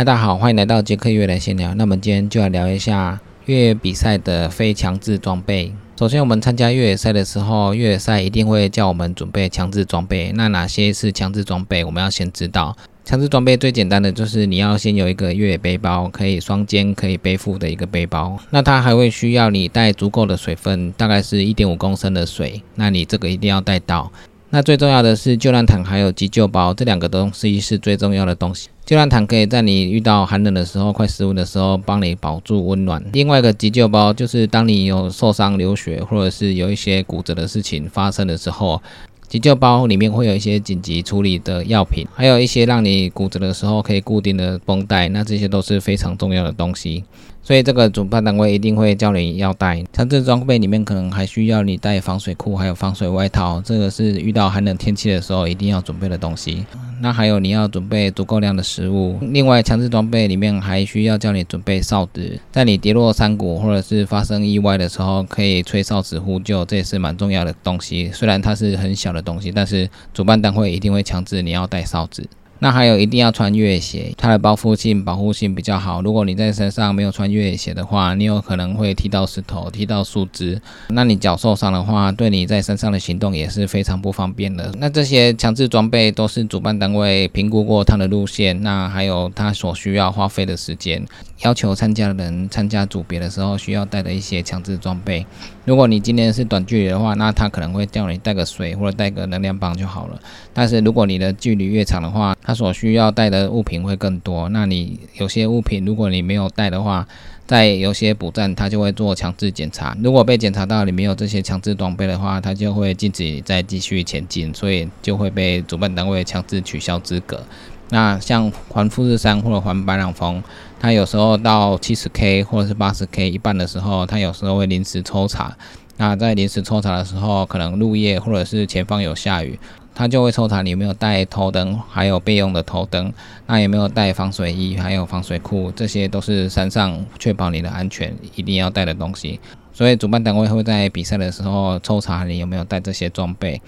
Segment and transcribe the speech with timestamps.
[0.00, 1.74] 大家好，欢迎来到杰克越野闲聊。
[1.74, 5.70] 那我们今天就来聊一下越野比赛的非强制装备。
[5.94, 10.32] 首先，我们参加越野赛的时候，越野赛一定会叫我们准备强制装备。
[10.34, 11.84] 那哪些是强制装备？
[11.84, 12.74] 我们要先知道。
[13.04, 18.38] 强制装备最简单的就是你要先有一个越野背包，可以双肩可以背负的一个背包。
[18.48, 22.62] 那它还会需要你带足够的水分，大概是一点五公升的水。
[22.74, 24.10] 那你这个一定要带到。
[24.52, 28.68] 那最重要的是救难毯还有急救包，这两个东西是最重要的东西。
[28.84, 33.00] 救难毯可以在你遇到寒冷的时候、快失温的时候，帮你保住温暖。
[33.12, 38.82] 另外一个急救包就是当你有受伤、流血或者是有一些骨折的事情发生的时候，
[39.28, 45.08] 急救包里面会有一些紧急处理的药品，还有一些让你骨折的时候可以固定的绷带。
[45.10, 47.04] 那这些都是非常重要的东西。
[47.42, 56.64] 所以这个主办单位一定会叫你要带强制装备，里面可能还需要你带防水裤，还有防水外套，这个是遇到寒冷天气的时候一定要准备的东西。
[57.02, 59.18] 那还有你要准备足够量的食物。
[59.22, 68.10] 另外，强制装备里面还需要叫你准备哨子，在你跌落山谷或者是发生意外的时候，可以吹哨子呼救，这也是蛮重要的东西。
[68.12, 72.22] 虽然它是很小的东西，但是主办单位一定会强制你要带哨子。
[72.60, 76.00] 那还有一定要穿越野鞋，它的包覆性、保护性比较好。
[76.02, 84.72] 如果你在身上没有穿越野鞋的话，你有可能会踢到石头、踢到树枝，那你脚受伤的话，对你在山上的行动也是非常不方便的。
[84.78, 91.04] 那这些强制装备都是主办单位评估过它的路线，那还有它所需要花费的时间，
[91.42, 95.24] 要求参加的人参加组别的时候需要带的一些强制装备。
[95.64, 100.18] 如果你今天是短距离的话，那他可能会叫你带个水或者带个能量棒就好了。
[100.52, 107.06] 但是如果你的距离越长的话，他所需要带的物品会更多，那你有些物品如果你没有带的话，
[107.46, 117.40] 在有些补站他就会做强制检查，如果被检查到你没有这些强制装备的话，他就会禁止再继续前进，所以就会被主办单位强制取消资格。
[117.90, 120.42] 那像环富士山或者环白朗峰，
[120.80, 125.56] 他有时候到七十 K 或者是八十 K 一半的时候，他有时候会临时抽查。
[125.98, 129.56] 那在临时抽查的时候，可能入夜或者是前方有下雨。
[129.94, 133.12] 他就会抽查你有没有带头灯，还有备用的头灯，
[133.46, 139.38] 那有没有带防水衣，还有防水裤，这些都是山上确保你的安全一定要带的东西。
[139.72, 143.60] 所以主办单位会在比赛的时候抽查你有没有带这些装备。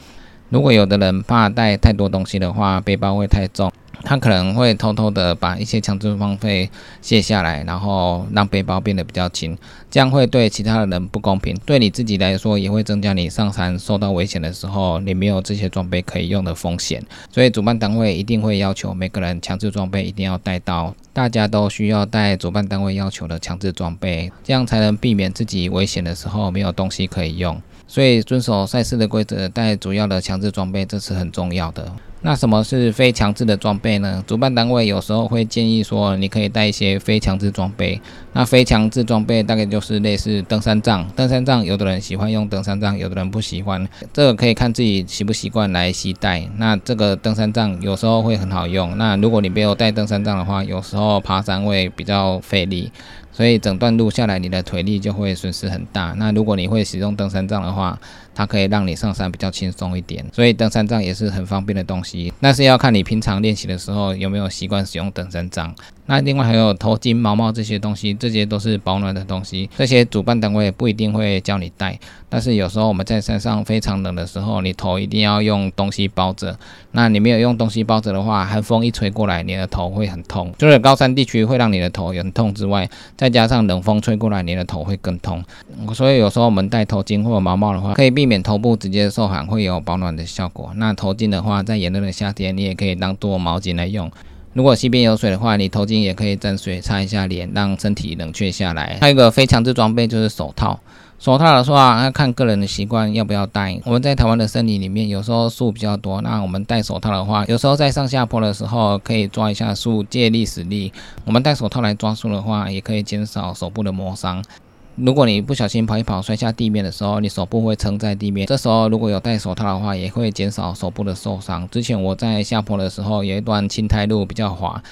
[0.48, 3.72] 如果有的人怕带太多东西的话，背包会太重。
[4.04, 6.68] 他可能会偷偷的把一些强制装备
[7.00, 9.56] 卸下来，然后让背包变得比较轻，
[9.90, 17.02] 这样会对其他的人不公平，对你自己来说也会增加你上山受到危险的时候，你没有这些装备可以用的风险。
[17.30, 27.60] 所以主办单位一定会要求每个人强制装备一定要带到，大家都需要带主办单位要求的强制装备，这样才能避免自己危险的时候没有东西可以用。
[27.86, 31.92] 所以遵守赛事的规则，带主要的强制装备，这是很重要的。
[32.24, 34.22] 那什么是非强制的装备呢？
[34.26, 38.00] 主办单位有时候会建议说，你可以带一些非强制装备。
[38.32, 41.06] 那非强制装备大概就是类似登山杖。
[41.16, 46.48] 登山杖有的人喜欢用登山杖，有的人不喜欢，这个可以看自己习不习惯来携带。
[46.58, 48.96] 那这个登山杖有时候会很好用。
[48.96, 52.92] 那如果你没有带登山杖的话，有时候爬山会比较费力。
[53.32, 56.14] 所以整段路下来，你的腿力就会损失很大。
[56.18, 57.98] 那如果你会使用登山杖的话，
[58.34, 60.24] 它可以让你上山比较轻松一点。
[60.32, 62.32] 所以登山杖也是很方便的东西。
[62.40, 65.74] 那是要看你平常练习的时候有没有习惯使用登山杖。
[66.12, 69.70] 那另外还有头巾、毛毛这些东西，这些都是保暖的东西。
[69.74, 76.54] 这些主办单位不一定会叫你带，但是有时候我们在山上非常冷的时候，你头一定要用东西包着。
[76.90, 80.52] 那你没有用东西包着的话，寒风一吹过来，你的头会很痛。
[80.58, 82.86] 除了高山地区会让你的头很痛之外，
[83.16, 85.42] 再加上冷风吹过来，你的头会更痛。
[85.94, 90.72] 所以有时候我们戴头巾或者毛毛的话，可以避免头部直接受寒，会有保暖的效果。
[90.76, 94.12] 那头巾的话，在炎热的夏天，你也可以当做毛巾来用。
[94.54, 98.98] 如果溪边有水的话，你头巾也可以沾水擦一下脸，让身体冷却下来。
[99.00, 100.78] 还有一个非强制装备就是手套。
[101.18, 103.80] 手套的话，要看个人的习惯要不要戴。
[103.84, 110.92] 我们在台湾的森林里面，有时候树比较多，那我们戴手套的话，有时候在上下坡的时候可以抓一下树，借力使力。
[111.24, 114.44] 我们戴手套来抓树的话，也可以减少手部的磨伤。
[114.96, 118.46] 如果你不小心跑一跑摔下地面的时候，你手部会撑在地面。
[118.46, 121.66] 这时候如果有戴手套的话，也会减少手部的受伤。
[121.70, 124.82] 之前我在下坡的时候，有一段青苔路比较滑，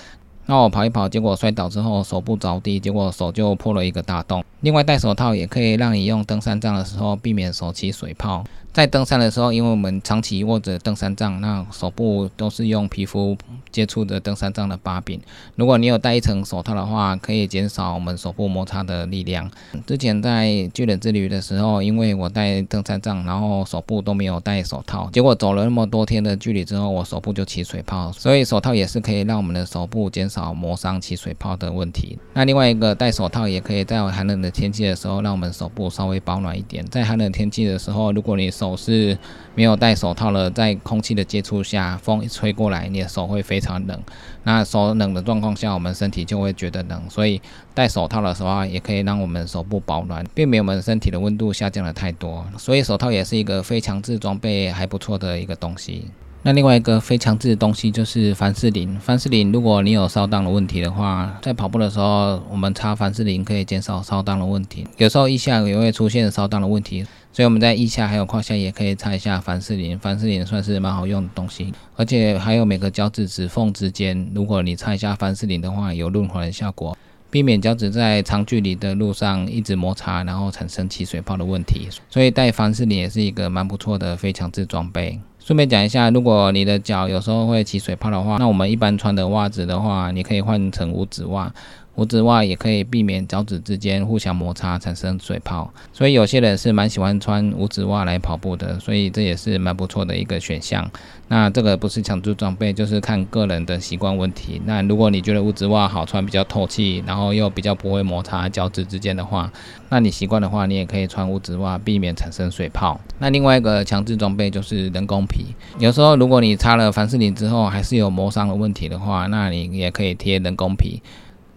[0.47, 4.43] 那我跑一跑，结果摔倒之后手部着地，结果手就破了一个大洞。
[4.61, 8.43] 另外戴手套也可以让你用登山杖的时候避免手起水泡。
[8.72, 13.37] 在登山的时候，因为我们长期握着登山杖，那手部都是用皮肤
[13.72, 15.20] 接触的登山杖的把柄。
[15.56, 19.50] 如果你有戴一层手套的话，可以减少我们手部摩擦的力量。
[19.84, 28.12] 之前在巨人之旅的时候，因为我戴登山杖，然后手部都没有戴手套，结果走了那么多天的距离之后，我手部就起水泡。
[28.12, 32.17] 所以手套也是可以让我们的手部减少磨伤、起水泡的问题。
[32.34, 36.87] 那另外一个戴手套也可以在寒冷的天气的时候，让我们手部稍微保暖一点。
[36.87, 39.16] 在寒冷天气的时候，如果你手是
[39.54, 43.98] 没有戴手套了，在空气的接触下，风一吹过来，你的手会非常冷。
[44.44, 47.40] 那手冷的状况下，我们身体就会觉得冷，所以
[47.74, 52.44] 戴手套的时候啊也可以让我们手部保暖，避免我们身体的温度下降的太多。
[52.58, 56.04] 所以手套也是一个非强制装备还不错的一个东西。
[56.42, 58.98] 那另外一个非强制的东西就是凡士林。
[58.98, 64.86] 凡士林，如果你有烧裆的问题的话，在跑步的时候，我们擦凡士林可以减少烧裆的问题。
[64.96, 69.99] 有时候腋下也会出现烧裆的问题，所以我们在腋下还有胯下也可以擦一下凡士林。
[69.99, 76.97] 凡士林算是蛮好用的东西，而且还有每个脚趾指缝之间，如果你擦一下凡士林的话，有润滑的效果，
[77.31, 81.88] 避免脚趾在长距离的路上一直摩擦，然后产生起水泡的问题。
[82.09, 85.21] 所以带凡士林也是一个蛮不错的非强制装备。
[85.38, 91.53] 顺便讲一下，如果你的脚有时候会起水泡的话，那我们一般穿的袜子的话，你可以换成五指袜。
[91.96, 100.88] 五指袜也可以避免脚趾之间互相摩擦产生水泡，所以有些人是蛮喜欢穿五指袜来跑步的，所以这也是蛮不错的一个选项。
[101.28, 104.60] 那这个不是强制装备，就是看个人的习惯问题。
[104.64, 109.52] 那如果你觉得五指袜好穿，比较透气，然后又比较不会摩擦脚趾之间的话，
[109.90, 112.98] 那你习惯的话，你也可以穿五指袜，避免产生水泡。
[113.19, 121.02] 那另外一个强制装备就是人工皮，有时候如果你擦了凡士林之后还是有磨伤的问题的话，那你也可以贴人工皮。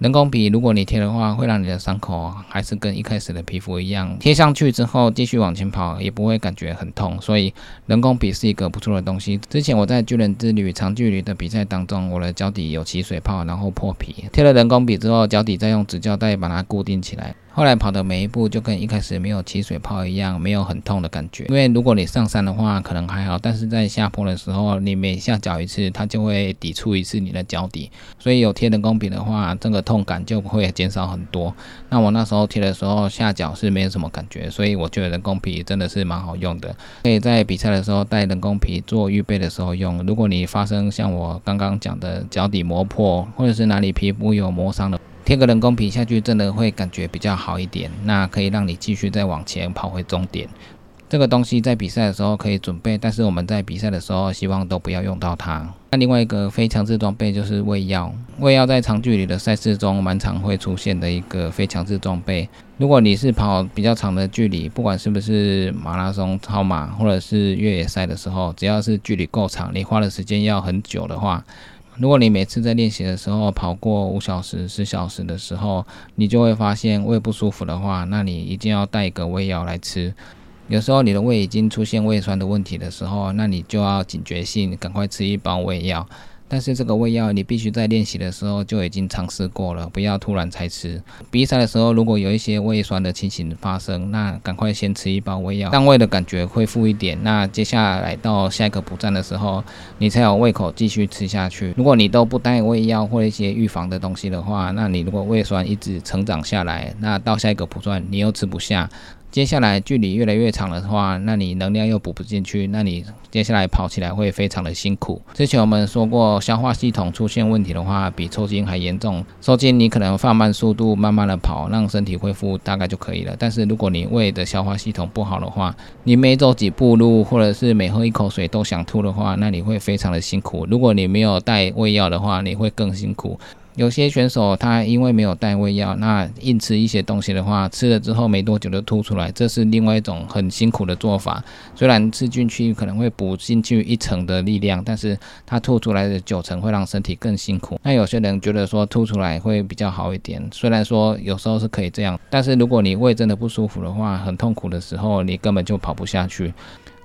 [0.03, 7.53] 人工皮，如果你贴的话，会让你的伤口还是跟一开始的皮肤一样，贴上去之后继续往前跑也不会感觉很痛，所以
[7.85, 9.37] 人工皮是一个不错的东西。
[9.49, 17.33] 之前我在巨人之旅长距离的比赛当中，我的脚底有起水泡，然后破皮，贴了人工皮之后，脚底再用纸胶带把它固定起来。
[17.55, 21.45] 后来跑的每一步就跟一开始没有起水泡一样，没有很痛的感觉。
[21.49, 27.91] 因为如果你上山的话可能还好，但是在下坡的时候，你每下脚一次，它就会抵触一次你的脚底。
[28.17, 31.53] 所以有贴人工皮的话，这个痛感就会减少很多。
[31.89, 40.03] 那我那时候贴的时候下脚是没有什么感觉，所以我觉得人工皮真的是蛮好用的，可以在比赛的时候带人工皮做预备的时候用。
[40.07, 44.99] 如果你发生像我刚刚讲的脚底磨破，或者是哪里皮肤有磨伤的。
[45.25, 47.89] 贴个人工皮下去，真的会感觉比较好一点。
[48.03, 50.47] 那可以让你继续再往前跑回终点。
[51.09, 55.71] 这个东西在比赛的时候可以准备，但是我们在比赛的时候希望都不要用到它。
[55.91, 58.11] 那另外一个非强制装备就是胃药。
[58.39, 62.49] 胃药在长距离的赛事中蛮常会出现的一个非强制装备。
[62.77, 71.45] 如果你是跑比较长的距离，不管是不是马拉松、超马或者是越野赛的时候，只要是距离够长，你花的时间要很久的话。
[71.97, 75.85] 如果你每次在练习的时候跑过五小时、十小时的时候，
[76.15, 80.13] 你就会发现胃不舒服的话，那你一定要带一个胃药来吃。
[80.69, 86.07] 有时候你的胃已经出现胃酸的问题的时候，那你就要警觉性，赶快吃一包胃药。
[86.53, 91.01] 但是这个胃药你必须在练习的时候就已经尝试过了，不要突然才吃。
[91.31, 97.17] 比赛的时候如果有一些胃酸的情形发生，那赶快先吃一包胃药，让胃的感觉恢复一点。
[97.23, 99.63] 那接下来到下一个补站的时候，
[99.97, 101.73] 你才有胃口继续吃下去。
[101.75, 108.87] 如果你都不带胃药或一些预防的东西的话，那你如果胃酸一直成长下来，那到下一个补站你又吃不下。
[109.33, 115.19] 接下来距离越来越长的话，那你能量又补不进去，那你接下来跑起来会非常的辛苦。
[115.33, 119.25] 之前我们说过，消化系统出现问题的话，比抽筋还严重。
[119.41, 123.35] 抽筋你可能放慢速度，慢慢的跑，让身体恢复大概就可以了。
[123.39, 130.67] 但是如果你胃的消化系统不好的话，你每走几步路，或者是每喝一口水都想吐的话，那你会非常的辛苦。
[130.69, 133.39] 如果你没有带胃药的话，你会更辛苦。
[133.75, 141.43] 有些选手他因为没有带胃药，那硬吃一些东西的话，吃了之后没多久就吐出来，这是另外一种很辛苦的做法。
[141.73, 147.79] 虽然吃进去可能会补进去一层的力量，但是它吐出来的九成会让身体更辛苦。
[147.81, 156.53] 那有些人觉得说吐出来会比较好一点，虽然说有时候是可以这样，但是如果你胃真的不舒服的话，很痛苦的时候，你根本就跑不下去。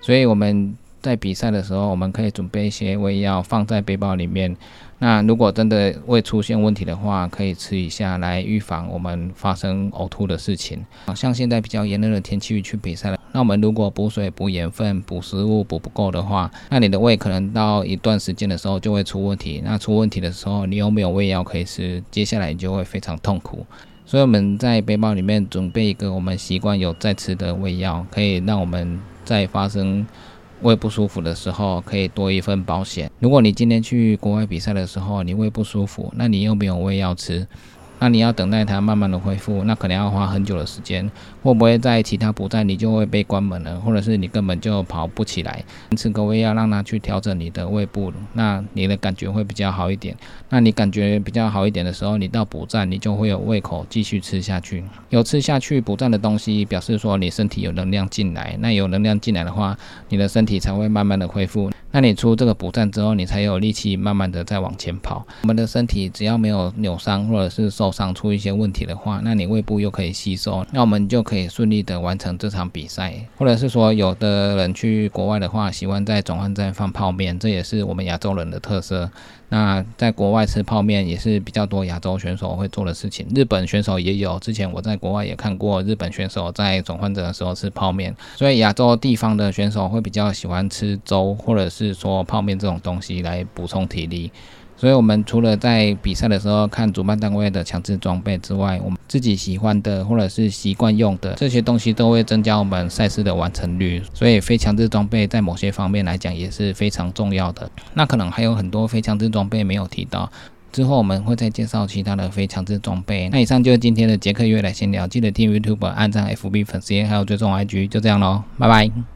[0.00, 4.54] 所以我们在比赛的时候，我们可以准备一些胃药放在背包里面。
[5.00, 10.84] 那如果真的胃出现问题的话，可以吃一下来预防我们发生呕吐的事情。
[11.14, 19.62] 像现在比较炎热的天气去比赛了，那我们如果补水、补盐分、补食物补不够的话，那你的胃可能到一段时间的时候就会出问题。
[19.64, 23.64] 那出问题的时候，你又没有胃药可以吃，接下来你就会非常痛苦。
[24.04, 29.00] 所以我们在背包里面准备一个我们习惯有在吃的胃药，可以让我们。
[29.28, 30.06] 在发生
[30.62, 33.10] 胃不舒服的时候，可以多一份保险。
[33.20, 37.46] 如果你今天去国外比赛的时候，你胃不舒服，那你又没有胃药吃。
[37.98, 41.10] 那你要等待它慢慢的恢复，那可能要花很久的时间。
[41.42, 45.64] 会不会在其他补站你就会被关门了，或者是你根本就跑不起来？
[45.96, 50.16] 吃个胃药让它去调整你的胃部，那你的感觉会比较好一点。
[50.50, 54.84] 那你感觉比较好一点的时候，你到补站你就会有胃口继续吃下去。
[55.10, 58.56] 有吃下去补站的东西，表示说你身体有能量进来。
[58.60, 59.76] 那有能量进来的话，
[60.08, 61.70] 你的身体才会慢慢的恢复。
[61.90, 65.26] 那你出这个补站之后，你才有力气慢慢的再往前跑。
[65.42, 73.14] 我们的身体只要没有扭伤或者是受伤出一些问题的话，那你胃部又可以吸收，那我们就可以顺利的完成这场比赛。
[73.36, 79.10] 或者是说，有的人去国外的话，喜欢在转换站放泡面，这也是我们亚洲人的特色。
[79.50, 83.26] 那在国外吃泡面也是比较多亚洲选手会做的事情。
[83.34, 88.14] 日本选手也有，之前我在国外也看过日本选手在转换站的时候吃泡面。
[88.36, 94.30] 所以亚洲地方的选手会比较喜欢吃粥，或者是说泡面这种东西来补充体力。
[94.76, 104.00] 所以，我们除了在比赛的时候看主办单位的强制装备之外，我们自己喜欢的或者是习惯用的这些东西，都会增加我们赛事的完成率。
[104.14, 107.68] 所以，非强制装备在某些方面来讲也是非常重要的。
[107.94, 110.30] 那可能还有很多非强制装备没有提到，
[110.70, 113.28] 之后我们会再介绍其他的非强制装备。
[113.30, 119.02] 那以上就是今天的杰克约来闲聊，记得听 YouTube、按赞 FB 粉丝，还有追踪 IG，就这样喽，拜拜。